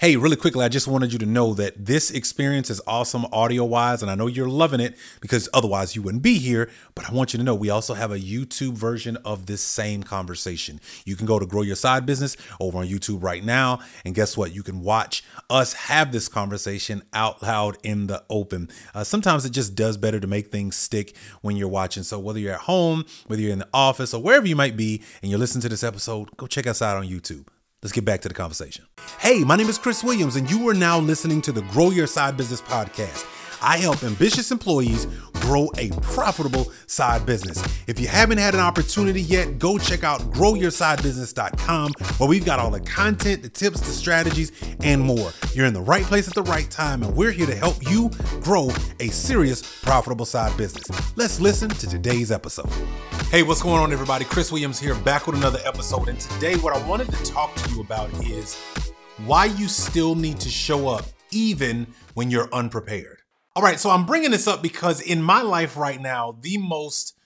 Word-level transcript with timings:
Hey, 0.00 0.16
really 0.16 0.36
quickly, 0.36 0.64
I 0.64 0.70
just 0.70 0.88
wanted 0.88 1.12
you 1.12 1.18
to 1.18 1.26
know 1.26 1.52
that 1.52 1.84
this 1.84 2.10
experience 2.10 2.70
is 2.70 2.80
awesome 2.86 3.26
audio 3.34 3.66
wise, 3.66 4.00
and 4.00 4.10
I 4.10 4.14
know 4.14 4.28
you're 4.28 4.48
loving 4.48 4.80
it 4.80 4.96
because 5.20 5.46
otherwise 5.52 5.94
you 5.94 6.00
wouldn't 6.00 6.22
be 6.22 6.38
here. 6.38 6.70
But 6.94 7.10
I 7.10 7.12
want 7.12 7.34
you 7.34 7.36
to 7.36 7.44
know 7.44 7.54
we 7.54 7.68
also 7.68 7.92
have 7.92 8.10
a 8.10 8.18
YouTube 8.18 8.78
version 8.78 9.18
of 9.26 9.44
this 9.44 9.60
same 9.60 10.02
conversation. 10.02 10.80
You 11.04 11.16
can 11.16 11.26
go 11.26 11.38
to 11.38 11.44
Grow 11.44 11.60
Your 11.60 11.76
Side 11.76 12.06
Business 12.06 12.38
over 12.58 12.78
on 12.78 12.86
YouTube 12.86 13.22
right 13.22 13.44
now, 13.44 13.80
and 14.06 14.14
guess 14.14 14.38
what? 14.38 14.54
You 14.54 14.62
can 14.62 14.80
watch 14.80 15.22
us 15.50 15.74
have 15.74 16.12
this 16.12 16.28
conversation 16.28 17.02
out 17.12 17.42
loud 17.42 17.76
in 17.82 18.06
the 18.06 18.24
open. 18.30 18.70
Uh, 18.94 19.04
sometimes 19.04 19.44
it 19.44 19.50
just 19.50 19.74
does 19.74 19.98
better 19.98 20.18
to 20.18 20.26
make 20.26 20.46
things 20.46 20.76
stick 20.76 21.14
when 21.42 21.56
you're 21.56 21.68
watching. 21.68 22.04
So 22.04 22.18
whether 22.18 22.38
you're 22.38 22.54
at 22.54 22.60
home, 22.60 23.04
whether 23.26 23.42
you're 23.42 23.52
in 23.52 23.58
the 23.58 23.68
office, 23.74 24.14
or 24.14 24.22
wherever 24.22 24.46
you 24.48 24.56
might 24.56 24.78
be, 24.78 25.02
and 25.20 25.30
you're 25.30 25.38
listening 25.38 25.60
to 25.60 25.68
this 25.68 25.84
episode, 25.84 26.34
go 26.38 26.46
check 26.46 26.66
us 26.66 26.80
out 26.80 26.96
on 26.96 27.04
YouTube. 27.04 27.44
Let's 27.82 27.92
get 27.92 28.04
back 28.04 28.20
to 28.22 28.28
the 28.28 28.34
conversation. 28.34 28.84
Hey, 29.20 29.42
my 29.42 29.56
name 29.56 29.70
is 29.70 29.78
Chris 29.78 30.04
Williams, 30.04 30.36
and 30.36 30.50
you 30.50 30.68
are 30.68 30.74
now 30.74 30.98
listening 30.98 31.40
to 31.42 31.52
the 31.52 31.62
Grow 31.62 31.88
Your 31.90 32.06
Side 32.06 32.36
Business 32.36 32.60
podcast. 32.60 33.26
I 33.62 33.78
help 33.78 34.04
ambitious 34.04 34.50
employees 34.50 35.06
grow 35.40 35.68
a 35.78 35.90
profitable 36.00 36.70
side 36.86 37.26
business. 37.26 37.62
If 37.86 37.98
you 37.98 38.06
haven't 38.06 38.38
had 38.38 38.54
an 38.54 38.60
opportunity 38.60 39.22
yet, 39.22 39.58
go 39.58 39.78
check 39.78 40.04
out 40.04 40.20
growyoursidebusiness.com 40.32 41.92
where 42.18 42.28
we've 42.28 42.44
got 42.44 42.58
all 42.58 42.70
the 42.70 42.80
content, 42.80 43.42
the 43.42 43.48
tips, 43.48 43.80
the 43.80 43.92
strategies, 43.92 44.52
and 44.82 45.00
more. 45.00 45.32
You're 45.54 45.66
in 45.66 45.74
the 45.74 45.80
right 45.80 46.04
place 46.04 46.28
at 46.28 46.34
the 46.34 46.42
right 46.42 46.70
time, 46.70 47.02
and 47.02 47.14
we're 47.14 47.32
here 47.32 47.46
to 47.46 47.54
help 47.54 47.76
you 47.90 48.10
grow 48.40 48.70
a 49.00 49.08
serious, 49.08 49.80
profitable 49.82 50.26
side 50.26 50.56
business. 50.56 50.84
Let's 51.16 51.40
listen 51.40 51.70
to 51.70 51.88
today's 51.88 52.30
episode. 52.30 52.70
Hey, 53.30 53.42
what's 53.42 53.62
going 53.62 53.80
on, 53.80 53.92
everybody? 53.92 54.24
Chris 54.24 54.50
Williams 54.50 54.80
here, 54.80 54.94
back 54.96 55.26
with 55.26 55.36
another 55.36 55.60
episode. 55.64 56.08
And 56.08 56.18
today, 56.18 56.56
what 56.56 56.74
I 56.74 56.86
wanted 56.88 57.12
to 57.12 57.24
talk 57.24 57.54
to 57.54 57.70
you 57.70 57.80
about 57.80 58.12
is 58.24 58.56
why 59.24 59.46
you 59.46 59.68
still 59.68 60.14
need 60.14 60.40
to 60.40 60.48
show 60.48 60.88
up 60.88 61.04
even 61.30 61.86
when 62.14 62.30
you're 62.30 62.48
unprepared. 62.52 63.19
All 63.56 63.64
right, 63.64 63.80
so 63.80 63.90
I'm 63.90 64.06
bringing 64.06 64.30
this 64.30 64.46
up 64.46 64.62
because 64.62 65.00
in 65.00 65.22
my 65.22 65.42
life 65.42 65.76
right 65.76 66.00
now, 66.00 66.38
the 66.40 66.56
most 66.58 67.16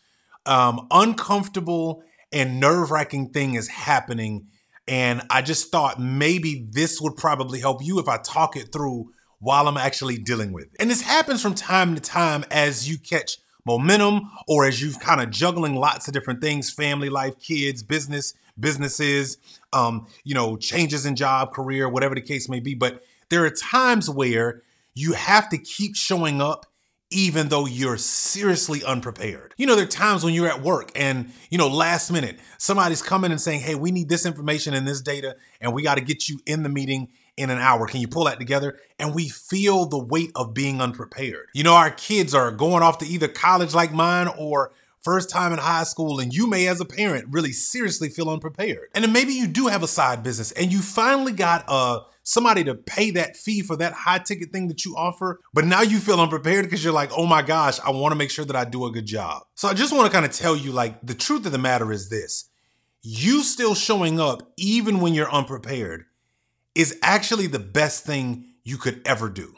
um, 0.47 0.87
uncomfortable 0.91 2.03
and 2.33 2.59
nerve 2.59 2.91
wracking 2.91 3.29
thing 3.29 3.55
is 3.55 3.69
happening. 3.69 4.47
And 4.89 5.21
I 5.29 5.43
just 5.43 5.71
thought 5.71 6.01
maybe 6.01 6.67
this 6.71 6.99
would 6.99 7.17
probably 7.17 7.61
help 7.61 7.85
you 7.85 7.99
if 7.99 8.09
I 8.09 8.17
talk 8.17 8.57
it 8.57 8.73
through 8.73 9.13
while 9.39 9.69
I'm 9.69 9.77
actually 9.77 10.17
dealing 10.17 10.53
with 10.53 10.65
it. 10.65 10.77
And 10.81 10.91
this 10.91 11.03
happens 11.03 11.43
from 11.43 11.55
time 11.55 11.95
to 11.95 12.01
time 12.01 12.45
as 12.51 12.89
you 12.89 12.97
catch 12.97 13.37
momentum 13.67 14.31
or 14.49 14.65
as 14.65 14.81
you've 14.81 15.01
kind 15.01 15.21
of 15.21 15.31
juggling 15.31 15.75
lots 15.75 16.09
of 16.09 16.15
different 16.15 16.41
things 16.41 16.71
family 16.71 17.11
life, 17.11 17.39
kids, 17.39 17.83
business, 17.83 18.33
businesses, 18.59 19.37
um, 19.75 20.07
you 20.25 20.35
know, 20.35 20.57
changes 20.57 21.05
in 21.05 21.17
job, 21.17 21.53
career, 21.53 21.87
whatever 21.87 22.15
the 22.15 22.23
case 22.23 22.49
may 22.49 22.61
be. 22.61 22.75
But 22.75 23.03
there 23.29 23.45
are 23.45 23.51
times 23.51 24.09
where 24.09 24.63
you 24.95 25.13
have 25.13 25.49
to 25.51 25.59
keep 25.59 25.97
showing 25.97 26.41
up 26.41 26.67
even 27.11 27.49
though 27.49 27.67
you're 27.67 27.97
seriously 27.97 28.83
unprepared. 28.83 29.55
You 29.57 29.67
know, 29.67 29.77
there 29.77 29.85
are 29.85 29.89
times 29.89 30.25
when 30.25 30.35
you're 30.35 30.49
at 30.49 30.63
work 30.63 30.91
and, 30.97 31.31
you 31.49 31.59
know, 31.59 31.69
last 31.69 32.11
minute, 32.11 32.39
somebody's 32.59 33.03
coming 33.03 33.31
and 33.31 33.41
saying, 33.41 33.61
hey, 33.61 33.77
we 33.77 33.93
need 33.93 34.09
this 34.09 34.27
information 34.27 34.75
and 34.75 34.87
this 34.87 35.01
data, 35.01 35.37
and 35.61 35.73
we 35.73 35.83
got 35.83 35.95
to 35.97 36.01
get 36.01 36.29
you 36.29 36.41
in 36.45 36.65
the 36.65 36.69
meeting 36.69 37.11
in 37.37 37.51
an 37.51 37.59
hour. 37.59 37.87
Can 37.87 38.01
you 38.01 38.09
pull 38.09 38.25
that 38.25 38.39
together? 38.39 38.79
And 38.99 39.15
we 39.15 39.29
feel 39.29 39.87
the 39.87 39.99
weight 39.99 40.33
of 40.35 40.55
being 40.55 40.81
unprepared. 40.81 41.47
You 41.55 41.63
know, 41.63 41.75
our 41.75 41.91
kids 41.91 42.35
are 42.35 42.51
going 42.51 42.83
off 42.83 42.99
to 42.99 43.07
either 43.07 43.29
college 43.29 43.75
like 43.75 43.93
mine 43.93 44.29
or 44.37 44.73
first 45.05 45.31
time 45.31 45.53
in 45.53 45.59
high 45.59 45.85
school, 45.85 46.19
and 46.19 46.35
you 46.35 46.47
may, 46.47 46.67
as 46.67 46.81
a 46.81 46.85
parent, 46.85 47.27
really 47.31 47.53
seriously 47.53 48.09
feel 48.09 48.31
unprepared. 48.31 48.89
And 48.95 49.05
then 49.05 49.13
maybe 49.13 49.35
you 49.35 49.47
do 49.47 49.69
have 49.69 49.83
a 49.83 49.89
side 49.89 50.23
business 50.23 50.51
and 50.53 50.73
you 50.73 50.81
finally 50.81 51.33
got 51.33 51.65
a 51.69 52.01
somebody 52.25 52.65
to 52.65 52.75
pay 52.75 53.11
that 53.13 53.37
fee 53.37 53.61
for 53.61 53.77
that 53.77 53.93
high 53.93 54.19
ticket 54.19 54.51
thing 54.51 54.69
that 54.69 54.85
you 54.85 54.97
offer, 54.97 55.41
but 55.53 55.67
now 55.67 55.83
you 55.83 55.99
feel 55.99 56.19
unprepared 56.19 56.65
because 56.65 56.83
you're 56.83 56.93
like, 56.93 57.11
oh 57.17 57.27
my 57.27 57.43
gosh, 57.43 57.79
I 57.81 57.91
want 57.91 58.13
to 58.13 58.17
make 58.17 58.31
sure 58.31 58.47
that 58.47 58.57
I 58.57 58.65
do 58.65 58.87
a 58.87 58.91
good 58.91 59.05
job. 59.07 59.43
So 59.55 59.69
I 59.69 59.75
just 59.75 59.95
want 59.95 60.07
to 60.07 60.13
kind 60.13 60.25
of 60.25 60.33
tell 60.33 60.57
you 60.57 60.73
like 60.73 61.07
the 61.07 61.15
truth 61.15 61.45
of 61.47 61.53
the 61.53 61.59
matter 61.59 61.93
is 61.93 62.09
this 62.09 62.49
you 63.03 63.43
still 63.43 63.75
showing 63.75 64.19
up 64.19 64.51
even 64.57 65.01
when 65.01 65.13
you're 65.13 65.31
unprepared 65.31 66.07
is 66.75 66.99
actually 67.03 67.47
the 67.47 67.59
best 67.59 68.05
thing 68.05 68.47
you 68.65 68.79
could 68.79 69.03
ever 69.05 69.29
do. 69.29 69.55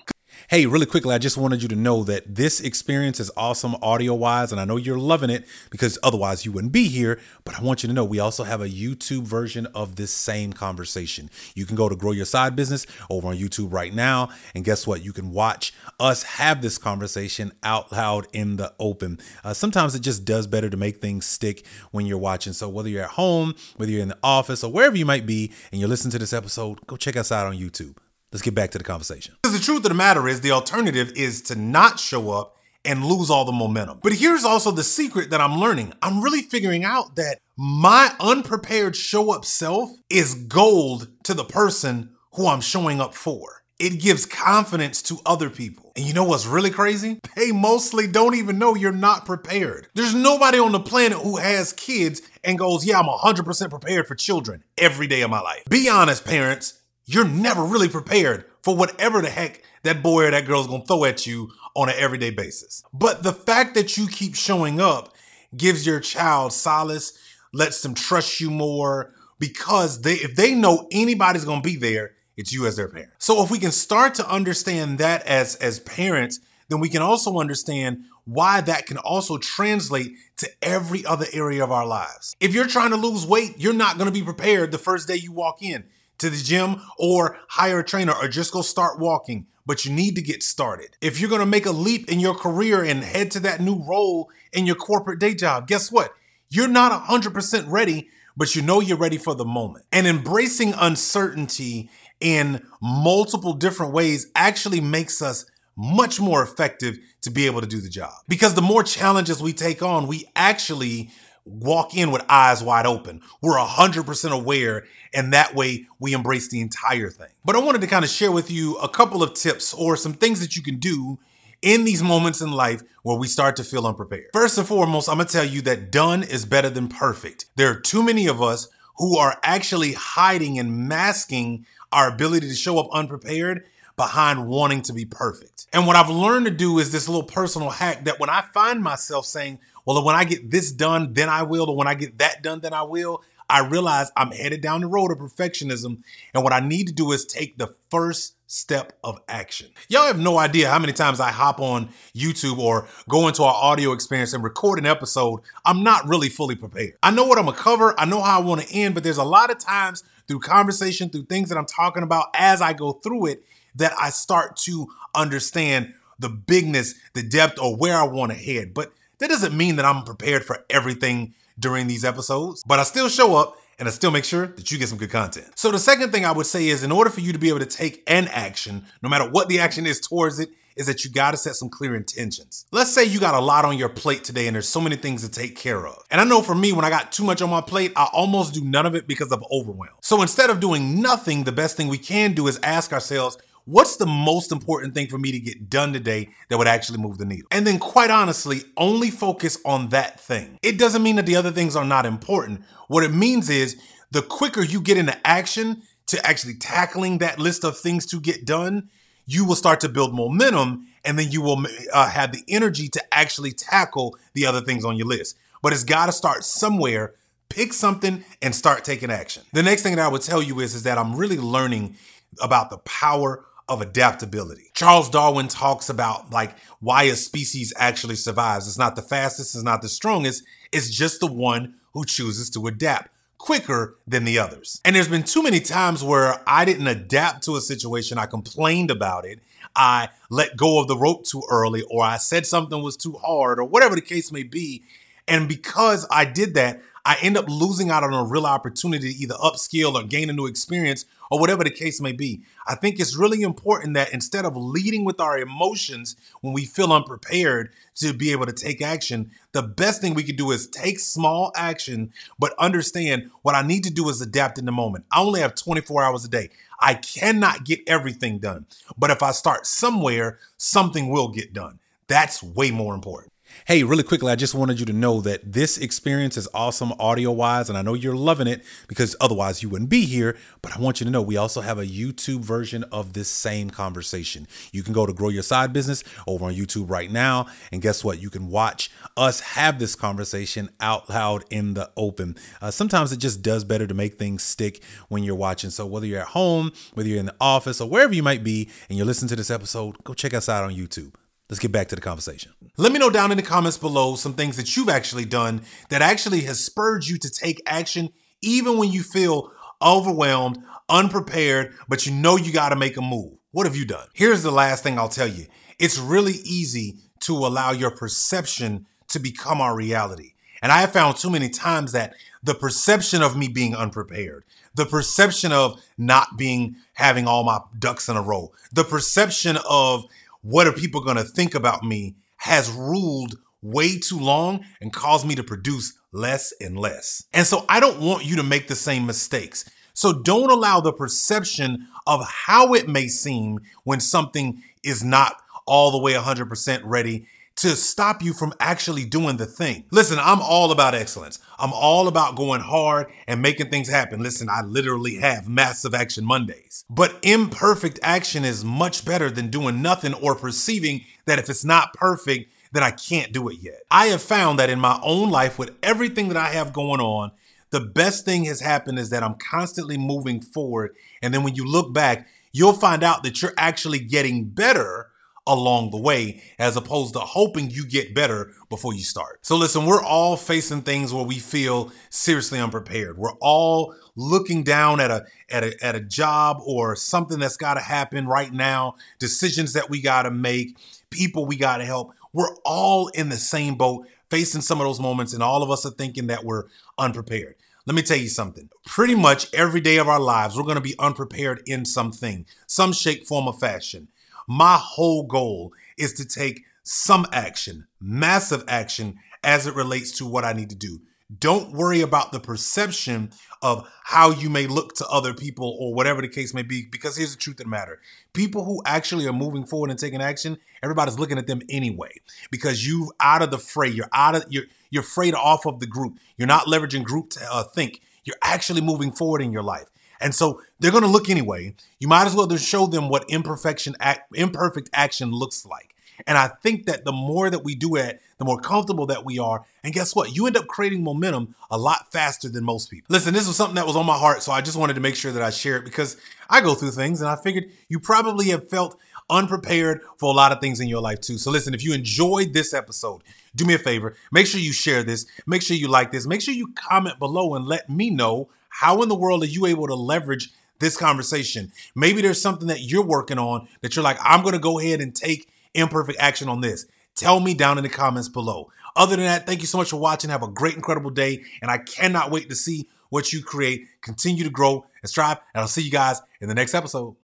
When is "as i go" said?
162.35-162.93